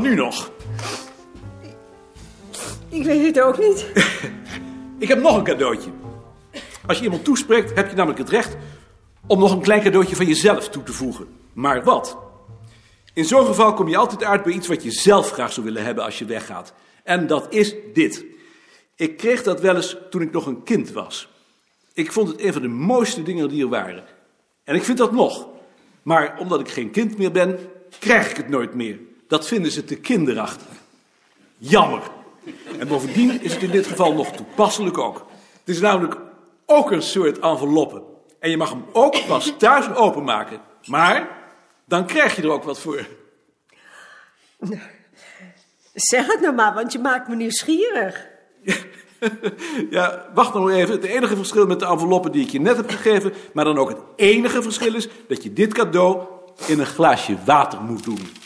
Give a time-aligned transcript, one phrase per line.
[0.00, 0.50] Nu nog?
[2.88, 3.86] Ik weet het ook niet.
[4.98, 5.90] Ik heb nog een cadeautje.
[6.86, 8.56] Als je iemand toespreekt, heb je namelijk het recht
[9.26, 11.26] om nog een klein cadeautje van jezelf toe te voegen.
[11.52, 12.18] Maar wat?
[13.14, 15.84] In zo'n geval kom je altijd uit bij iets wat je zelf graag zou willen
[15.84, 16.72] hebben als je weggaat.
[17.04, 18.24] En dat is dit.
[18.96, 21.28] Ik kreeg dat wel eens toen ik nog een kind was.
[21.92, 24.04] Ik vond het een van de mooiste dingen die er waren.
[24.64, 25.48] En ik vind dat nog.
[26.02, 27.58] Maar omdat ik geen kind meer ben,
[27.98, 28.98] krijg ik het nooit meer.
[29.32, 30.66] Dat vinden ze te kinderachtig.
[31.58, 32.02] Jammer.
[32.78, 35.26] En bovendien is het in dit geval nog toepasselijk ook.
[35.58, 36.16] Het is namelijk
[36.66, 38.02] ook een soort enveloppe.
[38.38, 40.60] En je mag hem ook pas thuis openmaken.
[40.86, 41.28] Maar
[41.84, 43.06] dan krijg je er ook wat voor.
[45.94, 48.26] Zeg het nou maar, want je maakt me nieuwsgierig.
[49.90, 50.94] Ja, wacht nog even.
[50.94, 53.88] Het enige verschil met de enveloppen die ik je net heb gegeven, maar dan ook
[53.88, 56.26] het enige verschil is dat je dit cadeau
[56.66, 58.41] in een glaasje water moet doen.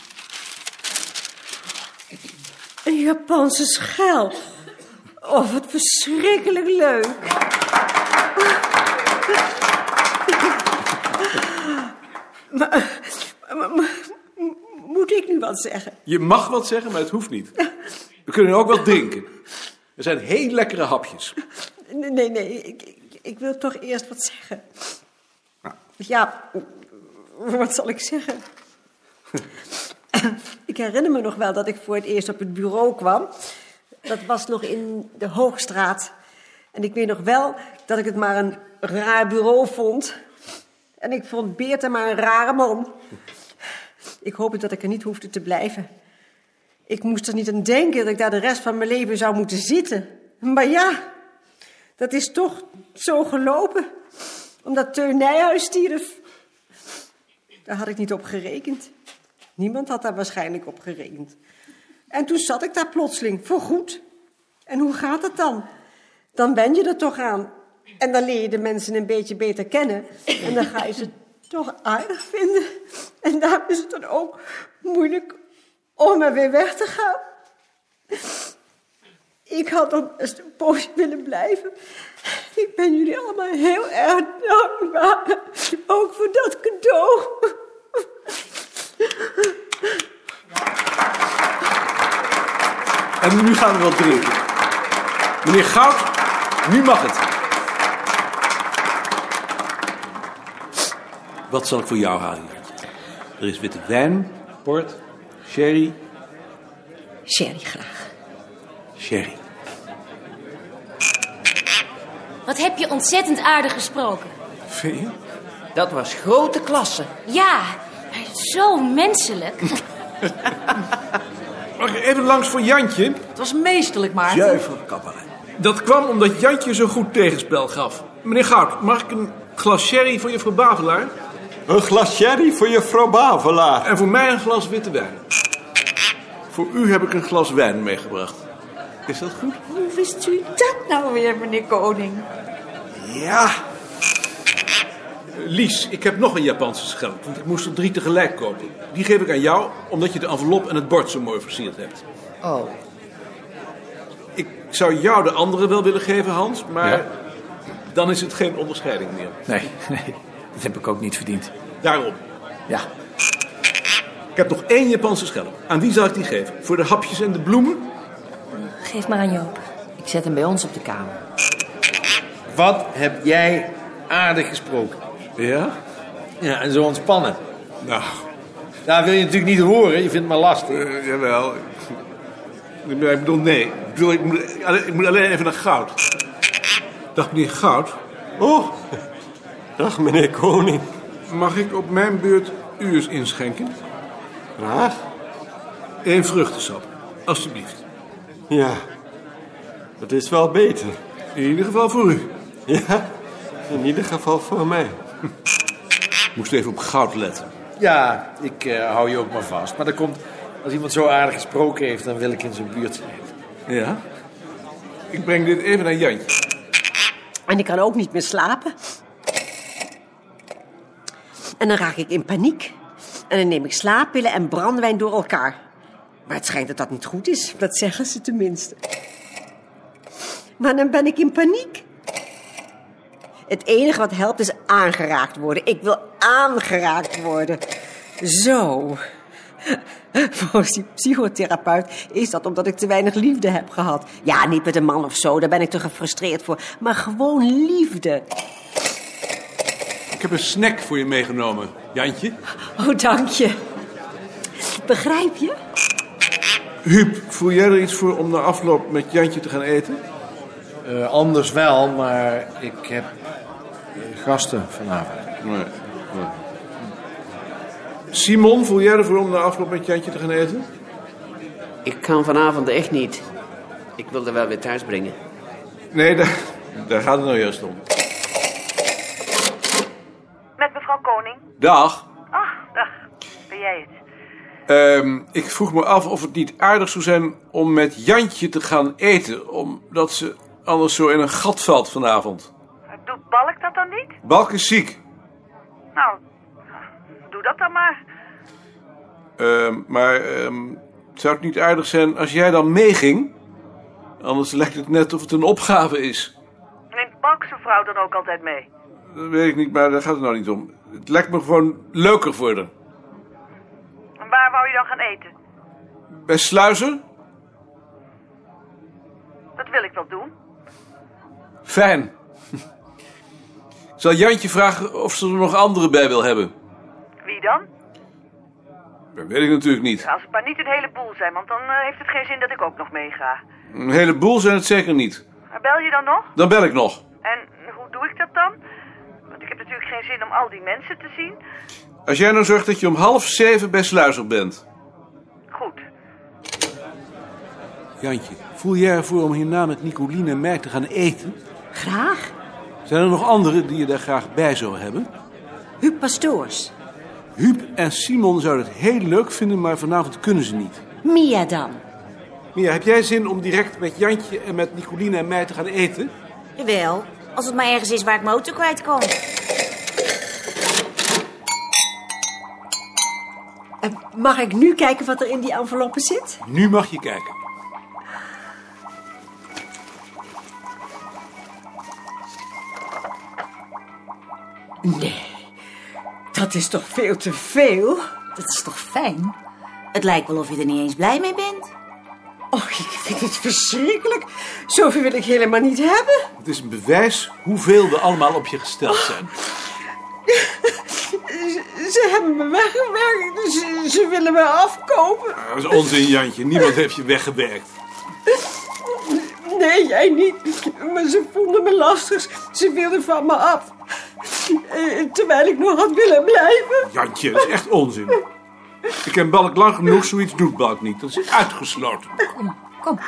[2.87, 4.33] Een Japanse schel.
[5.21, 7.07] Oh, wat verschrikkelijk leuk.
[12.49, 12.99] Maar,
[13.55, 14.05] maar- maar-
[14.85, 15.93] moet ik nu wat zeggen?
[16.03, 17.51] Je mag wat zeggen, maar het hoeft niet.
[18.25, 19.25] We kunnen ook wat drinken.
[19.95, 21.33] Er zijn heel lekkere hapjes.
[21.91, 24.63] Nee, nee, nee ik, ik, ik wil toch eerst wat zeggen.
[25.95, 26.49] Ja,
[27.37, 28.41] wat zal ik zeggen?
[30.77, 33.27] ik herinner me nog wel dat ik voor het eerst op het bureau kwam.
[34.01, 36.11] Dat was nog in de Hoogstraat.
[36.71, 40.15] En ik weet nog wel dat ik het maar een raar bureau vond.
[40.97, 42.93] En ik vond Beerta maar een rare man.
[44.19, 45.87] Ik hoopte dat ik er niet hoefde te blijven.
[46.85, 49.35] Ik moest er niet aan denken dat ik daar de rest van mijn leven zou
[49.35, 50.09] moeten zitten.
[50.39, 51.13] Maar ja,
[51.95, 53.87] dat is toch zo gelopen.
[54.63, 56.19] Omdat Teun Nijhuis stierf.
[57.63, 58.89] Daar had ik niet op gerekend.
[59.57, 61.37] Niemand had daar waarschijnlijk op gerekend.
[62.07, 64.01] En toen zat ik daar plotseling, voorgoed.
[64.63, 65.65] En hoe gaat het dan?
[66.33, 67.53] Dan ben je er toch aan.
[67.97, 70.05] En dan leer je de mensen een beetje beter kennen.
[70.43, 71.09] En dan ga je ze
[71.47, 72.63] toch aardig vinden.
[73.21, 74.39] En daarom is het dan ook
[74.81, 75.35] moeilijk
[75.95, 77.19] om er weer weg te gaan.
[79.43, 81.71] Ik had best een poosje willen blijven.
[82.55, 85.39] Ik ben jullie allemaal heel erg dankbaar.
[85.87, 87.21] Ook voor dat cadeau.
[93.21, 94.31] En nu gaan we wat drinken.
[95.45, 95.95] Meneer Goud,
[96.69, 97.19] nu mag het.
[101.49, 102.47] Wat zal ik voor jou halen?
[103.39, 104.31] Er is witte wijn,
[104.63, 104.95] port,
[105.49, 105.93] sherry,
[107.25, 108.05] Sherry graag.
[108.97, 109.37] sherry.
[112.45, 114.29] Wat heb je ontzettend aardig gesproken.
[114.67, 115.07] Vind je?
[115.73, 117.03] Dat was grote klasse.
[117.25, 117.59] Ja,
[118.11, 119.61] maar zo menselijk.
[121.79, 123.03] Mag ik even langs voor Jantje?
[123.03, 124.37] Het was meesterlijk, Maarten.
[124.37, 125.21] Zuiver cabaret.
[125.57, 128.03] Dat kwam omdat Jantje zo goed tegenspel gaf.
[128.21, 131.07] Meneer Goud, mag ik een glas sherry voor juffrouw Bavelaar?
[131.65, 133.85] Een glas sherry voor juffrouw Bavelaar.
[133.85, 135.17] En voor mij een glas witte wijn.
[136.49, 138.35] Voor u heb ik een glas wijn meegebracht.
[139.07, 139.53] Is dat goed?
[139.67, 142.13] Hoe wist u dat nou weer, meneer Koning?
[143.13, 143.49] Ja.
[145.45, 148.67] Lies, ik heb nog een Japanse schelp, want ik moest er drie tegelijk kopen.
[148.93, 151.77] Die geef ik aan jou, omdat je de envelop en het bord zo mooi versierd
[151.77, 152.03] hebt.
[152.43, 152.69] Oh,
[154.33, 157.05] Ik zou jou de andere wel willen geven, Hans, maar Ja?
[157.93, 159.29] dan is het geen onderscheiding meer.
[159.45, 160.15] Nee, nee,
[160.53, 161.51] dat heb ik ook niet verdiend.
[161.81, 162.13] Daarom.
[162.67, 162.79] Ja,
[164.29, 165.53] Ik heb nog één Japanse schelp.
[165.67, 166.53] Aan wie zal ik die geven?
[166.61, 167.77] Voor de hapjes en de bloemen?
[168.81, 169.59] Geef maar aan Joop.
[169.95, 171.17] ik zet hem bij ons op de kamer.
[172.55, 173.69] Wat heb jij
[174.07, 174.99] aardig gesproken?
[175.37, 175.69] Ja?
[176.39, 177.35] Ja, en zo ontspannen.
[177.85, 178.01] Nou,
[178.85, 180.83] Dat wil je natuurlijk niet horen, je vindt het maar lastig.
[180.85, 181.53] eh, jawel.
[182.87, 183.61] Ik bedoel, nee.
[183.65, 184.57] Ik, bedoel, ik, moet,
[184.87, 185.91] ik moet alleen even naar Goud.
[187.13, 187.89] Dag meneer Goud.
[188.39, 188.67] Oh,
[189.77, 190.81] dag meneer Koning.
[191.33, 193.67] Mag ik op mijn beurt u eens inschenken?
[194.57, 194.93] Graag.
[196.03, 196.81] Eén vruchtensap,
[197.25, 197.83] alstublieft.
[198.47, 198.71] Ja,
[199.99, 200.87] dat is wel beter.
[201.33, 202.29] In ieder geval voor u.
[202.65, 203.09] Ja,
[203.69, 204.87] in ieder geval voor mij.
[206.35, 207.47] Moest even op goud letten.
[207.79, 209.77] Ja, ik eh, hou je ook maar vast.
[209.77, 210.17] Maar dat komt,
[210.63, 213.09] als iemand zo aardig gesproken heeft, dan wil ik in zijn buurt zijn.
[213.77, 213.97] Ja?
[215.09, 216.45] Ik breng dit even naar Jantje.
[217.45, 218.73] En ik kan ook niet meer slapen.
[221.57, 222.73] En dan raak ik in paniek.
[223.27, 225.55] En dan neem ik slaappillen en brandewijn door elkaar.
[226.25, 227.55] Maar het schijnt dat dat niet goed is.
[227.57, 228.75] Dat zeggen ze tenminste.
[230.57, 231.83] Maar dan ben ik in paniek.
[233.47, 235.65] Het enige wat helpt is aangeraakt worden.
[235.65, 237.57] Ik wil aangeraakt worden.
[238.23, 238.97] Zo.
[240.29, 244.05] Volgens die psychotherapeut is dat omdat ik te weinig liefde heb gehad.
[244.23, 246.59] Ja, niet met een man of zo, daar ben ik te gefrustreerd voor.
[246.79, 248.21] Maar gewoon liefde.
[250.11, 252.31] Ik heb een snack voor je meegenomen, Jantje.
[252.79, 253.51] Oh, dank je.
[254.85, 255.53] Begrijp je?
[256.81, 259.97] Huub, voel jij er iets voor om na afloop met Jantje te gaan eten?
[260.87, 263.03] Eh, anders wel, maar ik heb
[264.15, 265.43] gasten vanavond.
[265.43, 265.55] Nee.
[265.55, 266.25] nee.
[268.09, 270.65] Simon, voel jij ervoor om na afloop met Jantje te gaan eten?
[271.83, 273.23] Ik kan vanavond echt niet.
[273.95, 275.13] Ik wilde wel weer thuis brengen.
[275.91, 276.37] Nee, daar,
[276.87, 277.75] daar gaat het nou juist om.
[280.57, 281.35] Met mevrouw Koning.
[281.59, 282.05] Dag.
[282.31, 282.89] Ach, dag.
[283.49, 283.97] Ben jij het?
[284.67, 288.61] Ehm, ik vroeg me af of het niet aardig zou zijn om met Jantje te
[288.61, 289.49] gaan eten.
[289.49, 292.53] Omdat ze anders zo in een gat valt vanavond.
[293.29, 294.21] Balk dat dan niet?
[294.21, 294.99] Balk is ziek.
[295.93, 296.17] Nou,
[297.29, 298.03] doe dat dan maar.
[299.37, 300.73] Ehm, maar ehm,
[301.13, 303.35] zou het niet aardig zijn als jij dan meeging?
[304.21, 306.39] Anders lijkt het net of het een opgave is.
[306.89, 308.69] Neemt Balk zijn vrouw dan ook altijd mee?
[309.15, 310.73] Dat weet ik niet, maar daar gaat het nou niet om.
[310.91, 312.67] Het lijkt me gewoon leuker voor haar.
[314.19, 315.29] En waar wou je dan gaan eten?
[316.25, 317.03] Bij Sluizen?
[319.55, 320.31] Dat wil ik wel doen.
[321.63, 322.11] Fijn.
[323.97, 326.51] Ik zal Jantje vragen of ze er nog anderen bij wil hebben.
[327.25, 327.61] Wie dan?
[329.15, 330.07] Dat weet ik natuurlijk niet.
[330.07, 332.51] Als het maar niet een heleboel zijn, want dan eh, heeft het geen zin dat
[332.51, 333.39] ik ook nog meega.
[333.73, 335.27] Een heleboel zijn het zeker niet.
[335.49, 336.23] Maar bel je dan nog?
[336.35, 337.03] Dan bel ik nog.
[337.21, 337.39] En
[337.75, 338.53] hoe doe ik dat dan?
[339.29, 341.33] Want ik heb natuurlijk geen zin om al die mensen te zien.
[342.05, 344.67] Als jij nou zorgt dat je om half zeven bij Sluizer bent.
[345.49, 345.79] Goed.
[348.01, 351.35] Jantje, voel jij ervoor om hierna met Nicoline en mij te gaan eten?
[351.71, 352.35] Graag.
[352.87, 355.07] Zijn er nog anderen die je daar graag bij zou hebben?
[355.79, 356.71] Huub Pastoors.
[357.35, 360.81] Huub en Simon zouden het heel leuk vinden, maar vanavond kunnen ze niet.
[361.03, 361.69] Mia dan.
[362.53, 365.65] Mia, heb jij zin om direct met Jantje en met Nicoline en mij te gaan
[365.65, 366.09] eten?
[366.55, 367.03] Jawel,
[367.35, 369.01] als het maar ergens is waar ik mijn auto kwijt kan.
[373.79, 376.39] En mag ik nu kijken wat er in die enveloppen zit?
[376.45, 377.46] Nu mag je kijken.
[384.95, 385.23] Nee,
[386.31, 387.97] dat is toch veel te veel?
[388.35, 389.35] Dat is toch fijn?
[389.91, 391.71] Het lijkt wel of je er niet eens blij mee bent.
[392.49, 394.23] Oh, ik vind het verschrikkelijk.
[394.67, 396.15] Zoveel wil ik helemaal niet hebben.
[396.37, 399.29] Het is een bewijs hoeveel we allemaal op je gesteld zijn.
[400.25, 401.19] Ze,
[401.93, 405.35] ze hebben me weggewerkt, dus ze, ze willen me afkopen.
[405.47, 406.45] Dat is onzin, Jantje.
[406.45, 407.69] Niemand heeft je weggewerkt.
[409.59, 410.35] Nee, jij niet.
[410.93, 412.27] Maar ze vonden me lastig.
[412.51, 413.75] Ze wilden van me af.
[414.69, 416.87] Eh, Terwijl ik nog had willen blijven.
[416.91, 418.11] Jantje, dat is echt onzin.
[419.05, 420.99] Ik ken Balk lang genoeg, zoiets doet Balk niet.
[420.99, 422.09] Dat is uitgesloten.
[422.81, 422.99] Kom.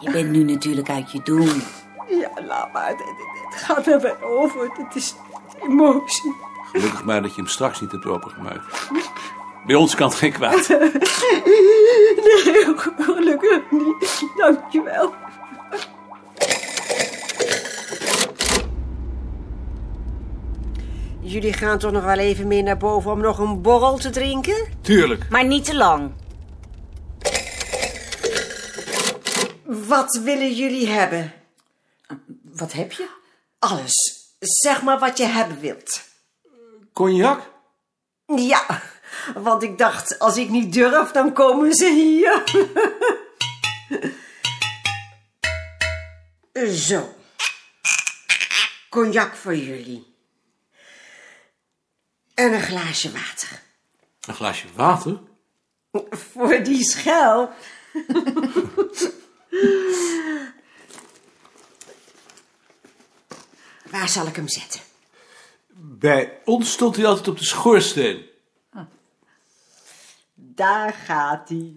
[0.00, 1.62] Je bent nu natuurlijk uit je doen.
[2.08, 2.88] Ja, laat maar.
[2.88, 4.60] Het, het- het gaat er wel over.
[4.76, 5.14] Het is
[5.62, 6.34] emotie.
[6.72, 8.88] Gelukkig maar dat je hem straks niet hebt opengemaakt.
[9.66, 10.68] Bij ons kan het geen kwaad.
[12.24, 14.24] Nee, gelukkig niet.
[14.36, 15.14] Dankjewel.
[21.24, 24.68] Jullie gaan toch nog wel even mee naar boven om nog een borrel te drinken?
[24.80, 25.28] Tuurlijk.
[25.30, 26.12] Maar niet te lang.
[29.64, 31.32] Wat willen jullie hebben?
[32.42, 33.08] Wat heb je?
[33.58, 34.26] Alles.
[34.38, 36.02] Zeg maar wat je hebben wilt.
[36.92, 37.50] Cognac?
[38.26, 38.82] Ja,
[39.34, 42.42] want ik dacht, als ik niet durf, dan komen ze hier.
[46.88, 47.14] Zo.
[48.88, 50.11] Cognac voor jullie.
[52.42, 53.62] En een glaasje water.
[54.20, 55.20] Een glaasje water?
[56.10, 57.50] Voor die schel.
[63.90, 64.80] Waar zal ik hem zetten?
[65.74, 68.26] Bij ons stond hij altijd op de schoorsteen.
[70.34, 71.76] Daar gaat hij.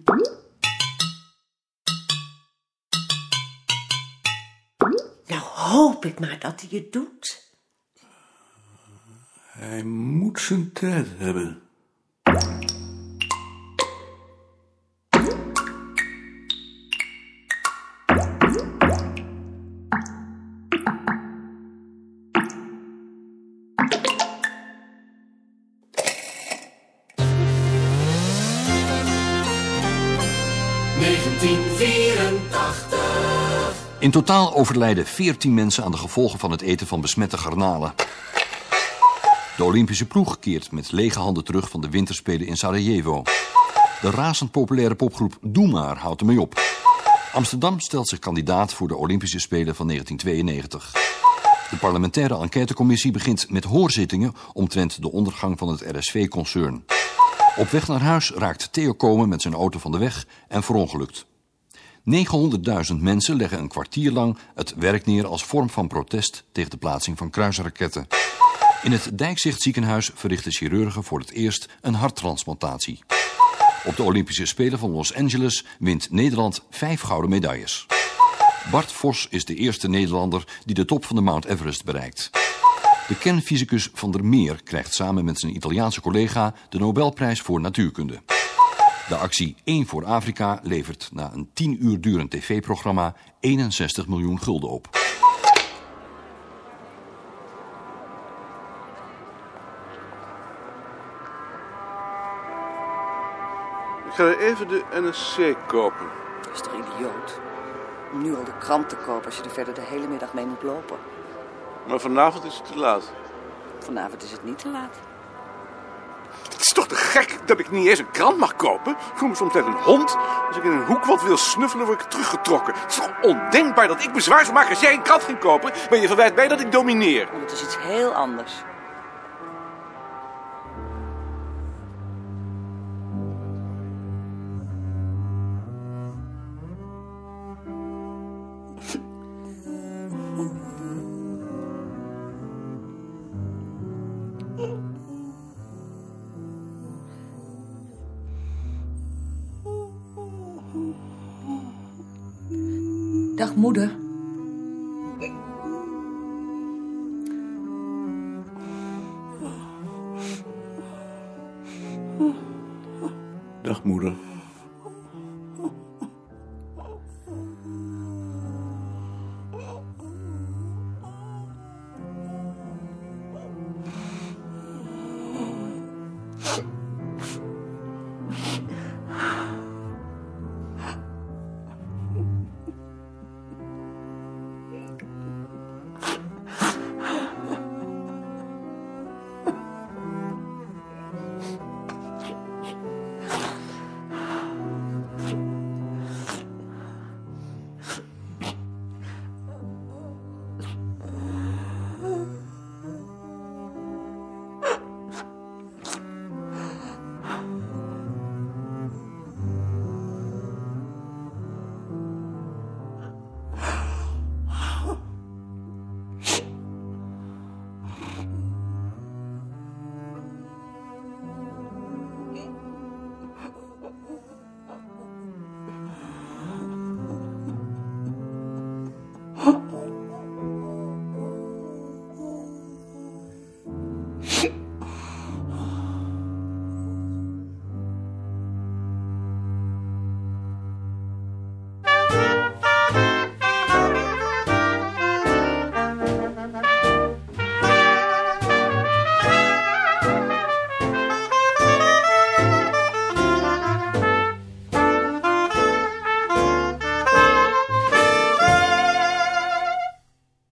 [5.26, 7.45] Nou hoop ik maar dat hij het doet.
[9.56, 11.60] Hij moet zijn tijd hebben.
[33.98, 37.94] In totaal overlijden 14 mensen aan de gevolgen van het eten van besmette garnalen.
[39.56, 43.22] De Olympische ploeg keert met lege handen terug van de winterspelen in Sarajevo.
[44.00, 46.60] De razend populaire popgroep Doe Maar houdt ermee op.
[47.32, 50.92] Amsterdam stelt zich kandidaat voor de Olympische Spelen van 1992.
[51.70, 56.84] De parlementaire enquêtecommissie begint met hoorzittingen omtrent de ondergang van het RSV-concern.
[57.56, 61.26] Op weg naar huis raakt Theo Komen met zijn auto van de weg en verongelukt.
[62.90, 66.76] 900.000 mensen leggen een kwartier lang het werk neer als vorm van protest tegen de
[66.76, 68.06] plaatsing van kruisraketten.
[68.86, 72.98] In het Dijkzicht ziekenhuis verrichten chirurgen voor het eerst een harttransplantatie.
[73.84, 77.86] Op de Olympische Spelen van Los Angeles wint Nederland vijf gouden medailles.
[78.70, 82.30] Bart Vos is de eerste Nederlander die de top van de Mount Everest bereikt.
[83.08, 88.22] De kernfysicus Van der Meer krijgt samen met zijn Italiaanse collega de Nobelprijs voor natuurkunde.
[89.08, 94.70] De actie 1 voor Afrika levert na een 10 uur durend tv-programma 61 miljoen gulden
[94.70, 95.05] op.
[104.06, 106.06] Ik ga even de NSC kopen.
[106.42, 107.40] Dat is toch idioot?
[108.12, 110.46] Om nu al de krant te kopen als je er verder de hele middag mee
[110.46, 110.96] moet lopen.
[111.86, 113.12] Maar vanavond is het te laat.
[113.78, 114.96] Vanavond is het niet te laat.
[116.42, 118.92] Het is toch te gek dat ik niet eens een krant mag kopen?
[118.92, 120.16] Ik voel me soms net een hond.
[120.48, 122.74] Als ik in een hoek wat wil snuffelen, word ik teruggetrokken.
[122.74, 125.72] Het is toch ondenkbaar dat ik bezwaar zou maken als jij een krant ging kopen?
[125.90, 127.28] Maar je verwijt mij dat ik domineer.
[127.30, 128.52] Want het is iets heel anders.
[153.46, 153.90] Dag moeder.
[163.62, 164.14] Dag moeder.